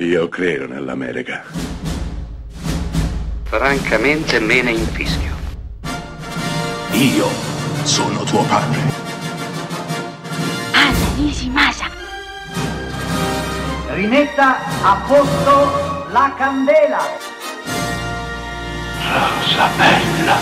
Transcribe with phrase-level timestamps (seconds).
[0.00, 1.42] Io credo nell'America.
[3.42, 5.34] Francamente me ne infischio.
[6.92, 7.26] Io
[7.82, 8.78] sono tuo padre.
[10.72, 11.86] Anna Nishimasa.
[13.88, 17.00] Rimetta a posto la candela.
[19.02, 20.36] Rosa bella.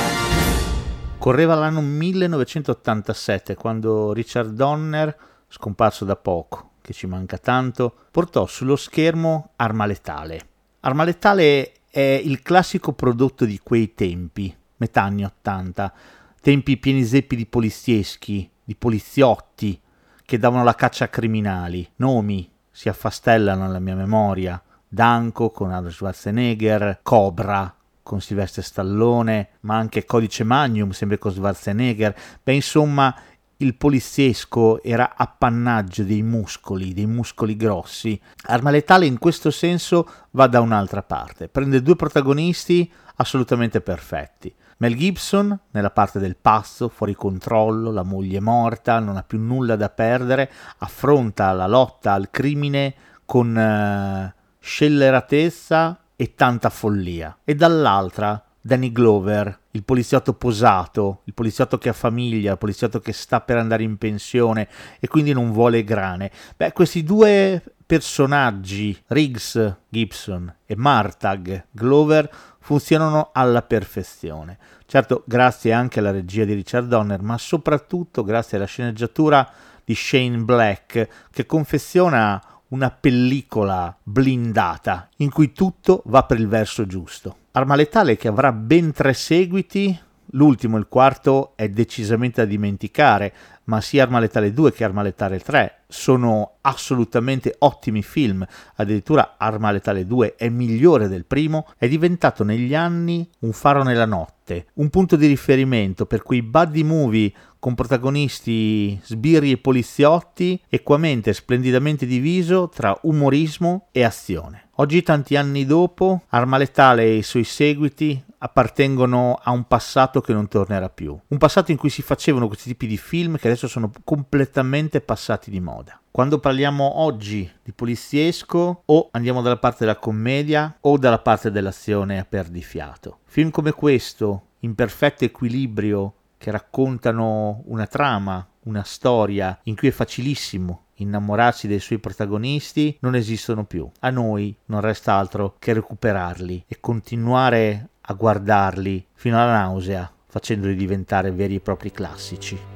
[1.17, 5.17] Correva l'anno 1987 quando Richard Donner,
[5.49, 10.49] scomparso da poco, che ci manca tanto, portò sullo schermo Arma Letale.
[10.81, 15.93] Arma Letale è il classico prodotto di quei tempi, metà anni 80,
[16.41, 19.81] tempi pieni zeppi di polizieschi, di poliziotti
[20.25, 25.93] che davano la caccia a criminali, nomi si affastellano nella mia memoria, Danko con Arnold
[25.93, 33.13] Schwarzenegger, Cobra con Silvestre Stallone, ma anche Codice Magnum sempre con Schwarzenegger, beh insomma
[33.59, 38.21] il poliziesco era appannaggio dei muscoli, dei muscoli grossi.
[38.47, 44.55] Arma Letale in questo senso va da un'altra parte, prende due protagonisti assolutamente perfetti.
[44.79, 49.75] Mel Gibson, nella parte del pazzo, fuori controllo, la moglie morta, non ha più nulla
[49.75, 52.95] da perdere, affronta la lotta al crimine
[53.25, 57.39] con uh, scelleratezza e tanta follia.
[57.43, 63.13] E dall'altra Danny Glover, il poliziotto posato, il poliziotto che ha famiglia, il poliziotto che
[63.13, 66.31] sta per andare in pensione e quindi non vuole grane.
[66.57, 74.59] Beh, questi due personaggi, Riggs Gibson e Martag Glover, funzionano alla perfezione.
[74.87, 79.49] Certo, grazie anche alla regia di Richard Donner, ma soprattutto grazie alla sceneggiatura
[79.85, 86.87] di Shane Black, che confeziona una pellicola blindata in cui tutto va per il verso
[86.87, 87.37] giusto.
[87.53, 89.99] Arma letale che avrà ben tre seguiti,
[90.31, 93.33] l'ultimo, il quarto, è decisamente da dimenticare,
[93.65, 99.71] ma sia Arma letale 2 che Arma letale 3 sono assolutamente ottimi film, addirittura Arma
[99.71, 104.91] letale 2 è migliore del primo, è diventato negli anni un faro nella notte, un
[104.91, 112.07] punto di riferimento per quei buddy movie con protagonisti sbirri e poliziotti, equamente e splendidamente
[112.07, 114.69] diviso tra umorismo e azione.
[114.77, 120.33] Oggi, tanti anni dopo, Arma Letale e i suoi seguiti appartengono a un passato che
[120.33, 121.19] non tornerà più.
[121.29, 125.51] Un passato in cui si facevano questi tipi di film che adesso sono completamente passati
[125.51, 126.01] di moda.
[126.11, 132.19] Quando parliamo oggi di poliziesco o andiamo dalla parte della commedia o dalla parte dell'azione
[132.19, 133.19] a perdifiato.
[133.25, 139.93] Film come questo, in perfetto equilibrio, che raccontano una trama, una storia in cui è
[139.93, 143.89] facilissimo innamorarsi dei suoi protagonisti non esistono più.
[144.01, 150.75] A noi non resta altro che recuperarli e continuare a guardarli fino alla nausea, facendoli
[150.77, 152.76] diventare veri e propri classici.